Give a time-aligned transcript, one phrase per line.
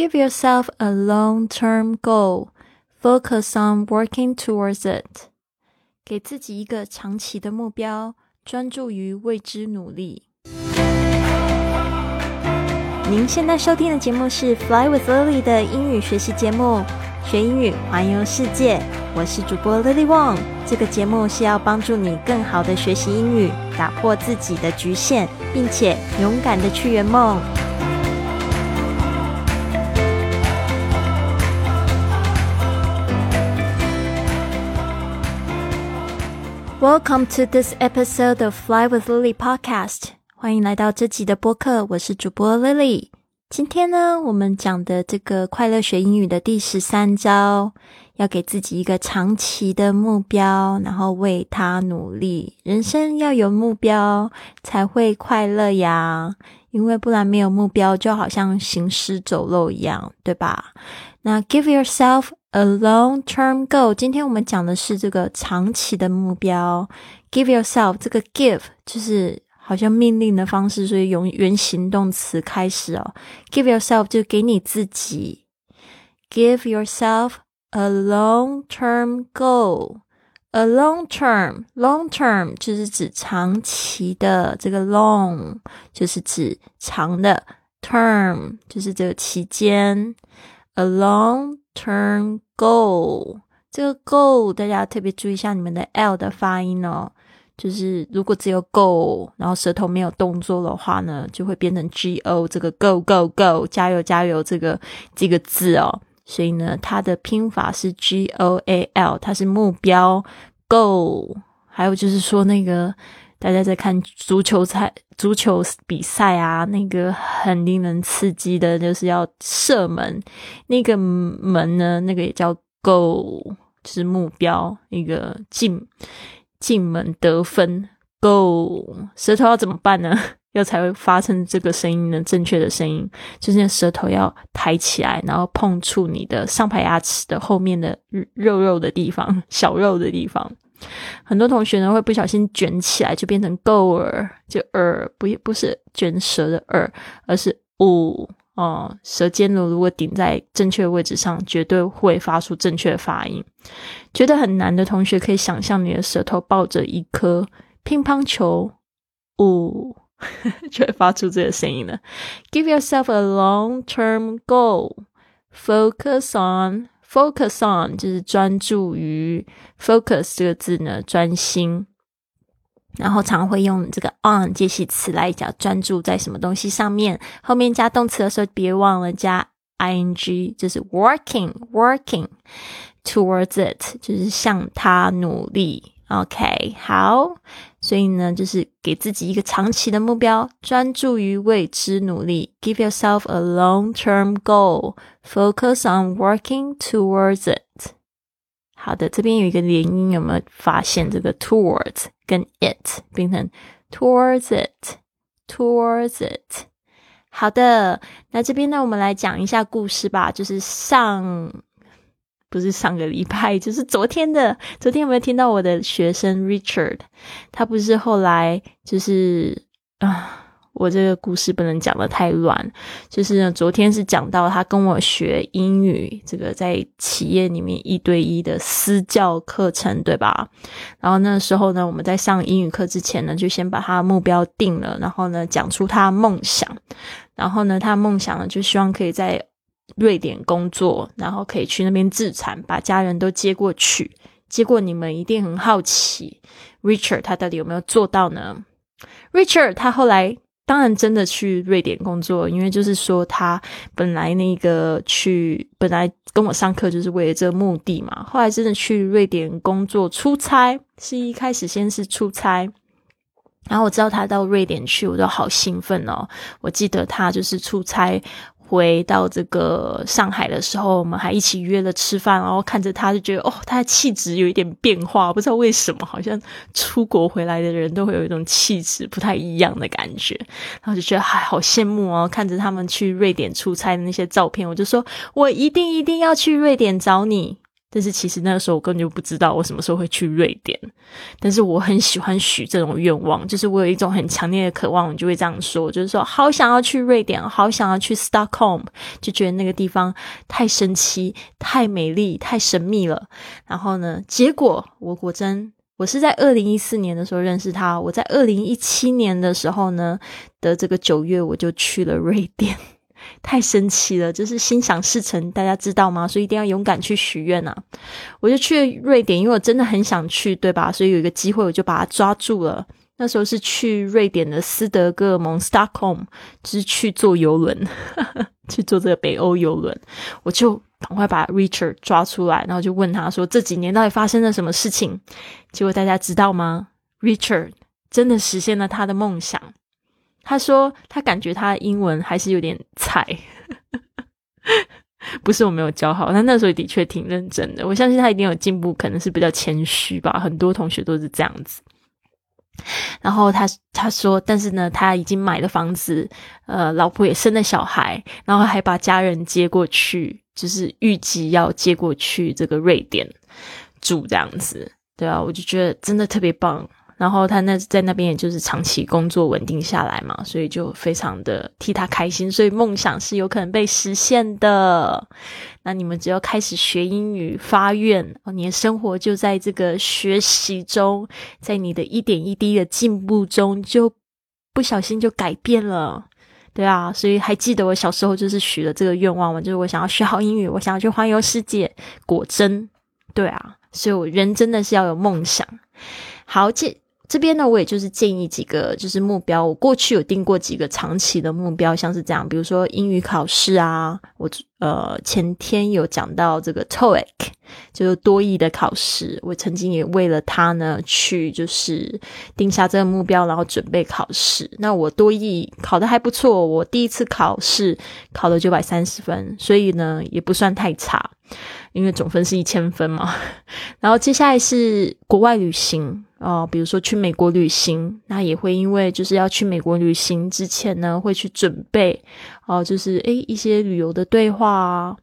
[0.00, 2.48] Give yourself a long-term goal.
[3.02, 5.28] Focus on working towards it.
[6.06, 10.22] 给自己一个长期的目标，专注于为之努力。
[13.10, 16.82] 您现在收听的节目是《Fly with Lily》的英语学习节目，
[17.26, 18.80] 学英语环游世界。
[19.14, 20.38] 我是主播 Lily Wong。
[20.66, 27.38] 这个节目是要帮助你更好的学习英语，打破自己的局限，并且勇敢的去圆梦。
[36.80, 40.12] Welcome to this episode of Fly with Lily podcast.
[40.34, 43.10] 欢迎来到这集的播客，我是主播 Lily。
[43.50, 47.72] 今天呢，我们讲的这个快乐学英语的第十三招，
[48.14, 52.56] 要给自己一个长期的目标，然后为他努力。
[52.64, 54.30] 人生要有目标
[54.62, 56.34] 才会快乐呀，
[56.70, 60.72] 因为不然没有目标，就好像行尸走肉一样，对吧？
[61.22, 63.94] 那 Give yourself a long-term goal。
[63.94, 66.88] 今天我们讲的是这个长期的目标。
[67.30, 73.14] Give yourself 这个 give 就是好像命令的方式，所以用原形动词开始哦。
[73.52, 75.46] Give yourself 就给你自己。
[76.30, 77.34] Give yourself
[77.70, 79.98] a long-term goal。
[80.52, 85.58] A long term, long term 就是指长期的，这个 long
[85.92, 87.44] 就是指长的
[87.80, 90.14] ，term 就是这个期间。
[90.74, 93.40] A long-term goal，
[93.70, 97.10] 这个 goal 大家特别注意一下你们的 l 的发音哦。
[97.56, 104.80] 就是如果只有 goal，然后舌头没有动作的话呢，就会变成 go 这个 go go go 加油加油这个
[105.14, 106.00] 这个字哦。
[106.24, 110.24] 所以呢，它的拼法是 g o a l，它是目标
[110.68, 111.36] Goal，。
[111.66, 112.94] 还有就是说那个。
[113.42, 120.22] 大家在看足球赛、足球比赛啊，那个很令人刺激的，就是要射门。
[120.66, 123.42] 那个门呢，那个也叫 goal，
[123.82, 125.88] 就是目标，一个进
[126.58, 127.88] 进门得分
[128.20, 129.08] goal。
[129.16, 130.14] 舌头要怎么办呢？
[130.52, 132.22] 要才会发成这个声音呢？
[132.22, 137.96] 正确的声音就是舌头要抬起来，然后碰触你的上排牙齿的后面的
[138.34, 140.50] 肉肉的地方， 小肉的地方。
[141.22, 146.90] 很多同学呢会不小心卷起来，就变成 go 耳，就耳不不是卷舌的耳，
[147.26, 153.44] 而是呜哦，舌尖呢如果顶在正确位置上，绝对会发出正确的发音。
[154.14, 157.46] 觉得很难的同学可以想象你的舌头抱着一颗
[157.84, 158.72] 乒乓球，
[159.38, 159.94] 呜，
[160.70, 161.98] 就会发出这个声音了。
[162.50, 164.96] Give yourself a long-term goal.
[165.52, 166.88] Focus on.
[167.06, 169.44] Focus on 就是专注于
[169.80, 171.86] focus 这个字呢，专心。
[172.96, 177.18] 然后常会用这个 on 介系词来讲专注在什么东西上面。
[177.42, 179.48] 后面加动词的时候，别忘了加
[179.78, 182.28] ing，就是 working working
[183.04, 185.92] towards it，就是向它努力。
[186.09, 187.37] OK，好，
[187.81, 192.53] 所以呢，就是给自己一个长期的目标，专注于为之努力。
[192.61, 197.93] Give yourself a long-term goal, focus on working towards it。
[198.75, 203.49] 好的，这边有一个连音，有没有发现这个 towards 跟 it 变成
[203.89, 206.67] towards it，towards it。
[207.31, 207.99] 好的，
[208.29, 211.51] 那这边呢，我们来讲一下故事吧，就是上。
[212.50, 214.56] 不是上个礼拜， 就是昨天的。
[214.80, 216.98] 昨天有没有听到我的学生 Richard？
[217.52, 219.66] 他不是后来就是
[220.00, 222.72] 啊，我这个故事不能讲的太乱。
[223.08, 230.48] 就是呢昨天是讲到他跟我学英语，这个在企业里面一对一的私教课程，对吧？
[230.98, 236.68] 然后那时候呢，我们在上英语课之前呢，就先把他的目标定了，然后呢，讲出他的梦想。
[237.36, 239.40] 然后呢，他的梦想呢，就希望可以在。
[239.96, 244.10] 瑞典工作，然后可以去那边自产，把家人都接过去。
[244.48, 246.40] 结果你们一定很好奇
[246.82, 248.64] ，Richard 他到底有没有做到呢
[249.32, 250.36] ？Richard 他后来
[250.66, 253.60] 当然真的去瑞典工作，因为就是说他
[253.94, 258.24] 本来那个去本来跟我上课就是为了这个目的嘛。
[258.28, 262.68] 后来真的去瑞典工作出差，是一开始先是出差，
[263.68, 266.28] 然后我知道他到瑞典去，我都好兴奋哦。
[266.60, 268.20] 我记得他就是出差。
[268.70, 276.40] 回到这个上海的时候，我们还一起约了吃饭，然后看着他就觉得哦，他的气质有一点变化，不知道为什么，好像
[276.72, 280.38] 出国回来的人都会有一种气质不太一样的感觉，
[280.82, 282.28] 然后就觉得还好羡慕哦。
[282.30, 287.58] 看着他们去瑞典出差的那些照片，我就说我一定一定要去瑞典找你。
[287.90, 290.78] 但是其实那个时候我根本就不知道我什么时候会去瑞典。
[291.40, 298.84] 但是我很喜欢许这种愿望，就是我有一种很强烈的渴望，我就会这样说，就是说好想要去瑞典，好想要去 Stockholm，
[299.20, 300.14] 就觉得那个地方
[300.46, 303.26] 太神奇、太美丽、太神秘了。
[303.66, 310.18] 然后呢，结果我果真，我是在二零一四年的时候认识他，我在二零一七年的时候呢
[310.60, 312.76] 的这个九月，我就去了瑞典。
[313.42, 316.26] 太神奇了，就是心想事成，大家知道吗？
[316.26, 317.76] 所以一定要勇敢去许愿啊！
[318.40, 320.90] 我就去瑞典，因为我真的很想去，对吧？
[320.92, 322.86] 所以有一个机会，我就把它抓住了。
[323.18, 326.20] 那时候是去瑞典的斯德哥尔摩 （Stockholm），
[326.62, 327.86] 就是去坐游轮，
[328.68, 329.94] 去坐这个北欧游轮。
[330.42, 335.20] 我就赶快把 Richard 抓出来，然后就问他说：“这几年到底发生了什么事情？”
[335.70, 336.88] 结果大家知道吗
[337.20, 337.72] ？Richard
[338.10, 339.60] 真的实现了他的梦想。
[340.42, 343.24] 他说他感觉他英文还是有点菜，
[345.44, 347.86] 不是我没有教好，他那时候的确挺认真的。
[347.86, 350.40] 我相信他一定有进步，可能是比较谦虚吧。
[350.40, 351.82] 很多同学都是这样子。
[353.20, 356.26] 然后他他说，但是呢，他已经买了房子，
[356.66, 363.28] 呃，老婆也生了小孩，然后还把家人接过去，就是预计要接过去这个瑞典
[364.00, 364.90] 住这样子。
[365.14, 366.88] 对啊，我就觉得真的特别棒。
[367.20, 375.28] 然后他那在那边也就是长期工作稳定下来嘛，所以就非常的替他开心，所以梦想是有可能被实现的。
[375.82, 381.28] 那你们只要开始学英语发愿，你的生活就在这个学习中，
[381.60, 384.10] 在你的一点一滴的进步中，就
[384.72, 386.24] 不小心就改变了，
[386.72, 387.12] 对啊。
[387.12, 391.94] 所以还记得我小时候就是许了这个愿望嘛，就是我想要学好英语，我想要去环游世界。
[392.24, 392.88] 果真，
[393.34, 395.68] 对啊，所以我人真的是要有梦想。
[396.46, 396.96] 好，这。
[397.30, 399.64] 这边呢，我也就是建议几个就是目标。
[399.64, 404.18] 我过去有定过几个长期的目标，像是这样，比如说英语考试啊。
[404.36, 404.50] 我
[404.80, 407.22] 呃前天有讲到这个 TOEIC，
[407.92, 409.38] 就是多义的考试。
[409.42, 412.20] 我曾经也为了它呢，去就是
[412.56, 414.68] 定下这个目标，然后准备考试。
[414.78, 417.96] 那我多义考的还不错，我第一次考试
[418.32, 421.30] 考了九百三十分，所以呢也不算太差，
[421.92, 423.34] 因为总分是一千分嘛。
[424.00, 426.24] 然后接下来是国外旅行。
[426.40, 432.18] 哦，比如说去美国旅行，那也会因为就是要去美国旅行之前呢，会去准备
[432.66, 435.16] 哦，就是诶一些旅游的对话啊，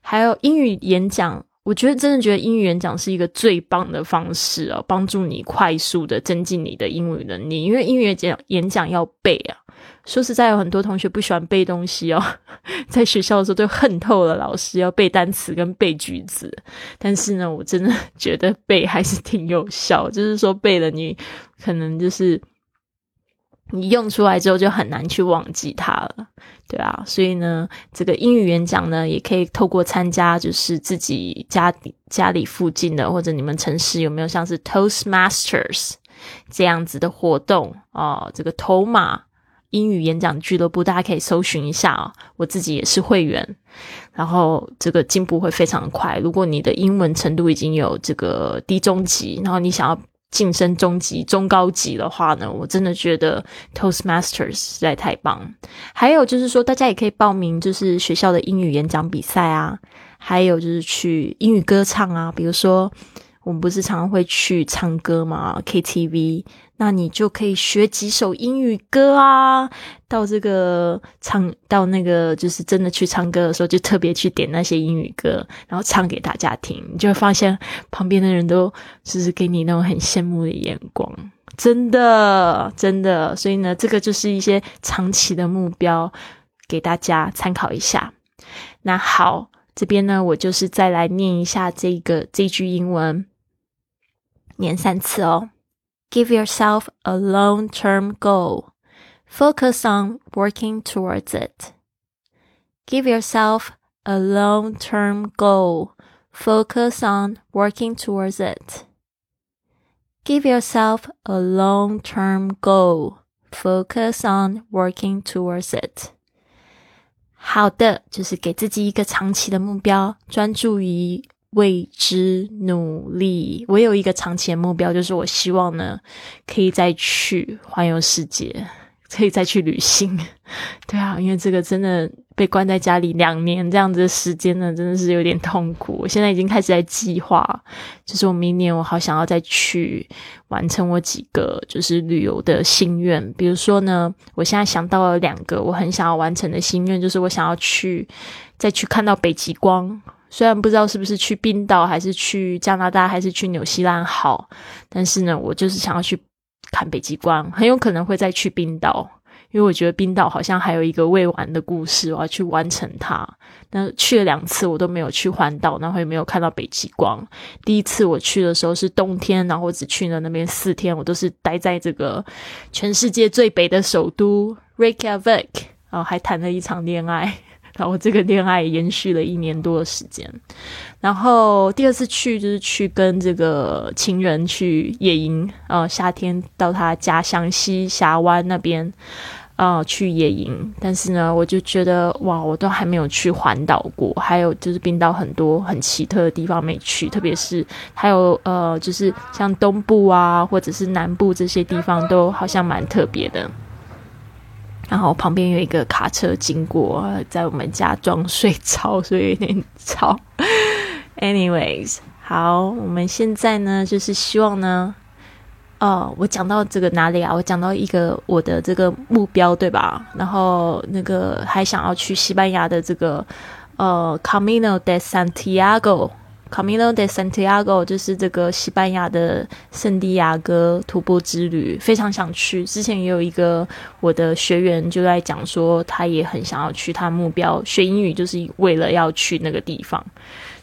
[0.00, 1.44] 还有英语演讲。
[1.62, 9.57] 我觉得真的觉得英语演讲是一个最棒的方式哦，帮助你快速的增进你的英语能力，因为英语讲演讲要背啊。
[10.06, 12.22] 说实在，有很多同学不喜欢背东西哦，
[12.88, 16.50] 在学校的时候都恨透了老师要背单词跟背句子。
[16.98, 21.16] 但是呢，我真的觉得背还是挺有效，就是说背了你
[21.62, 22.40] 可能就是
[23.72, 26.28] 你用出来之后就很难去忘记它了，
[26.66, 27.02] 对啊。
[27.04, 31.70] 所以呢，这个英语演讲呢，也可以透过参加，就是自己家
[32.08, 35.92] 家里附近的或者你们城市有没有像是 Toastmasters
[36.50, 39.27] 这样子的活动哦，这个头马。
[39.70, 42.12] 英语演讲俱乐部，大家可以搜寻一下啊！
[42.36, 43.56] 我自己也是会员，
[44.12, 46.18] 然后这个进步会非常快。
[46.18, 50.00] 如果你的英文程度已经有这个低中级，然后你想要
[50.30, 53.44] 晋升中级、中高级的话呢，我真的觉得
[53.74, 55.54] Toastmasters 实在太棒。
[55.92, 59.78] 还有就是说，大家也可以报名，就是学校的英语演讲比赛啊，
[60.18, 62.90] 还有就是去英语歌唱啊，比如说。
[63.44, 66.44] 我们不是常常会去唱歌嘛？KTV，
[66.78, 69.70] 那你就可以学几首英语歌啊。
[70.08, 76.82] 到这个唱到那个，就是真的去唱歌的时候，就特别去点那些英语歌，然后唱给大家听。
[76.90, 77.58] 你就会发现
[77.90, 78.72] 旁边的人都
[79.04, 81.12] 就是给你那种很羡慕的眼光，
[81.58, 83.36] 真的真的。
[83.36, 86.10] 所以呢，这个就是一些长期的目标，
[86.66, 88.14] 给大家参考一下。
[88.82, 93.26] 那好，这边呢，我就是再来念一下这个这句英文。
[94.56, 95.50] 念三次哦。
[96.11, 98.73] Give yourself a long-term goal.
[99.25, 101.73] Focus on working towards it.
[102.85, 103.71] Give yourself
[104.05, 105.93] a long-term goal.
[106.31, 108.85] Focus on working towards it.
[110.23, 113.19] Give yourself a long-term goal.
[113.51, 116.11] Focus on working towards it.
[117.35, 123.64] 好的，就是给自己一个长期的目标，专注于 为之努力。
[123.68, 125.98] 我有一个长期的目标，就是我希望呢，
[126.46, 128.66] 可以再去环游世界，
[129.10, 130.18] 可以再去旅行。
[130.86, 135.98] 对啊，因为这个真的被关在家里两年这样子的时间呢，真的是有点痛苦。
[136.00, 137.62] 我现在已经开始在计划，
[138.06, 140.08] 就是我明年我好想要再去
[140.48, 143.32] 完成我几个就是旅游的心愿。
[143.34, 148.08] 比如说呢，我现在想到了两个我很想要完成的心愿，就是我想要去
[148.56, 150.00] 再去看到北极光。
[150.30, 154.48] 虽然不知道是不是去冰岛，还是去加拿大，还是去纽西兰好，
[154.88, 156.18] 但是呢，我就是想要去
[156.70, 159.10] 看北极光，很有可能会再去冰岛。
[159.50, 163.26] 因为我觉得冰岛好像还有一个未完的故事，我要去完成它。
[163.70, 167.26] 那去了两次，我都没有去环岛，然后也没有看到北极光。
[167.64, 172.22] 第一次我去的时候是冬天，然后我只去了那边四天，我都是待在这个
[172.72, 175.46] 全世界最北的首都 Reykjavik，
[175.88, 177.38] 然后还谈了一场恋爱。
[177.78, 180.30] 然后这个恋爱延续了一年多的时间。
[181.00, 188.92] 然后第二次去就是去跟这个情人去野营，呃，夏天到他家乡西峡湾那边。
[189.58, 203.50] 啊，去野营，但是呢，我就觉得哇，我都还没有去环岛过，还有就是冰岛很多很奇特的地方没去，特别是还有呃，就是像东部啊，或者是南部这些地方都好像蛮特别的。
[204.88, 210.18] 然后旁边有一个卡车经过，在我们家装水槽，所以有点吵。
[211.20, 214.94] Anyways，好，我们现在呢，就是希望呢。
[215.80, 217.32] 哦，我讲到这个哪里啊？
[217.32, 220.04] 我讲到一个我的这个目标，对吧？
[220.14, 223.24] 然后那个还想要去西班牙的这个
[223.76, 226.10] 呃，Camino de Santiago
[226.50, 232.64] Santiago，Camino de Santiago 就是这个西班牙的圣地亚哥徒步之旅，非常想去。
[232.64, 233.66] 之前也有一个
[234.00, 240.04] 我的学员就在讲说，他也很想要去，他目标学英语就是为了要去那个地方。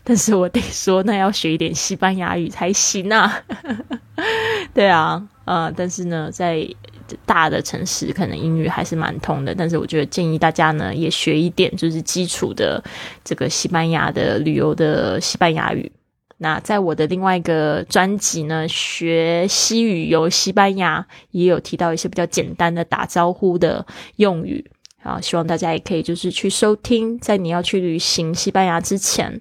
[0.03, 3.41] 但是我得说，那要学一点西班牙语才行啊。
[4.73, 6.67] 对啊，呃，但是呢，在
[7.25, 9.53] 大的城市可能英语还是蛮通的。
[9.53, 12.83] 但是我觉得建议大家呢，也学一点就是基础的
[13.23, 15.91] 这个西班牙的旅游的西班牙语。
[16.37, 23.85] 那在我的另外一个专辑呢，学西语游西班牙，也有提到一些比较简单的打招呼的
[24.17, 24.69] 用语
[25.01, 29.39] 啊，希望大家也可以就是去收听，在你要去旅行西班牙之前，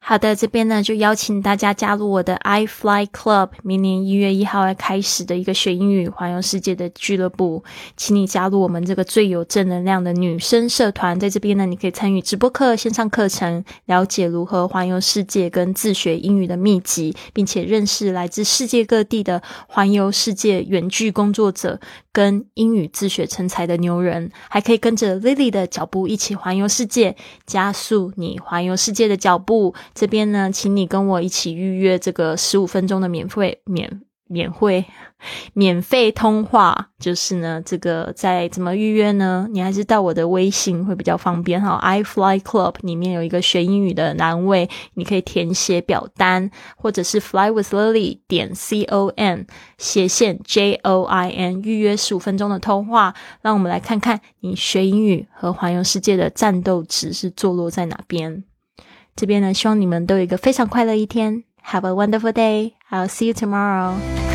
[0.00, 7.62] 好的，这边呢就邀请大家加入我的 i Fly Club，明年一月一号要开始的一个学英语环游世界的俱乐部，
[7.94, 11.20] 请你加入我们这个最有正能量的女生社团。
[11.20, 21.78] 在这边呢，你可以参与直播课、线上课程，了解如何环游世界跟自学英语的秘籍，并且认识来自世界各地的环游世界远距工作者。
[22.18, 27.14] 跟英语自学成才的牛人，还可以跟着 Lily 的脚步一起环游世界，
[27.46, 29.72] 加速你环游世界的脚步。
[29.94, 34.00] 这边呢，请你跟我一起预约这个十五分钟的免费免。
[34.28, 34.84] 免费
[35.52, 39.48] 免费通话，就是呢，这个在怎么预约呢？
[39.50, 41.74] 你还是到我的微信会比较方便哈。
[41.76, 49.46] i Fly Club 里面有一个学英语的栏位，你可以填写表单，或者是 Fly with Lily 点 c o n
[49.78, 53.14] 斜线 j o i n 预约十五分钟的通话。
[53.42, 58.44] 让我们来看看你学英语和环游世界的战斗值是坐落在哪边。
[59.16, 61.42] 这边呢，希望你们都有一个非常快乐一天。
[61.68, 62.76] Have a wonderful day.
[62.90, 64.27] I'll see you tomorrow.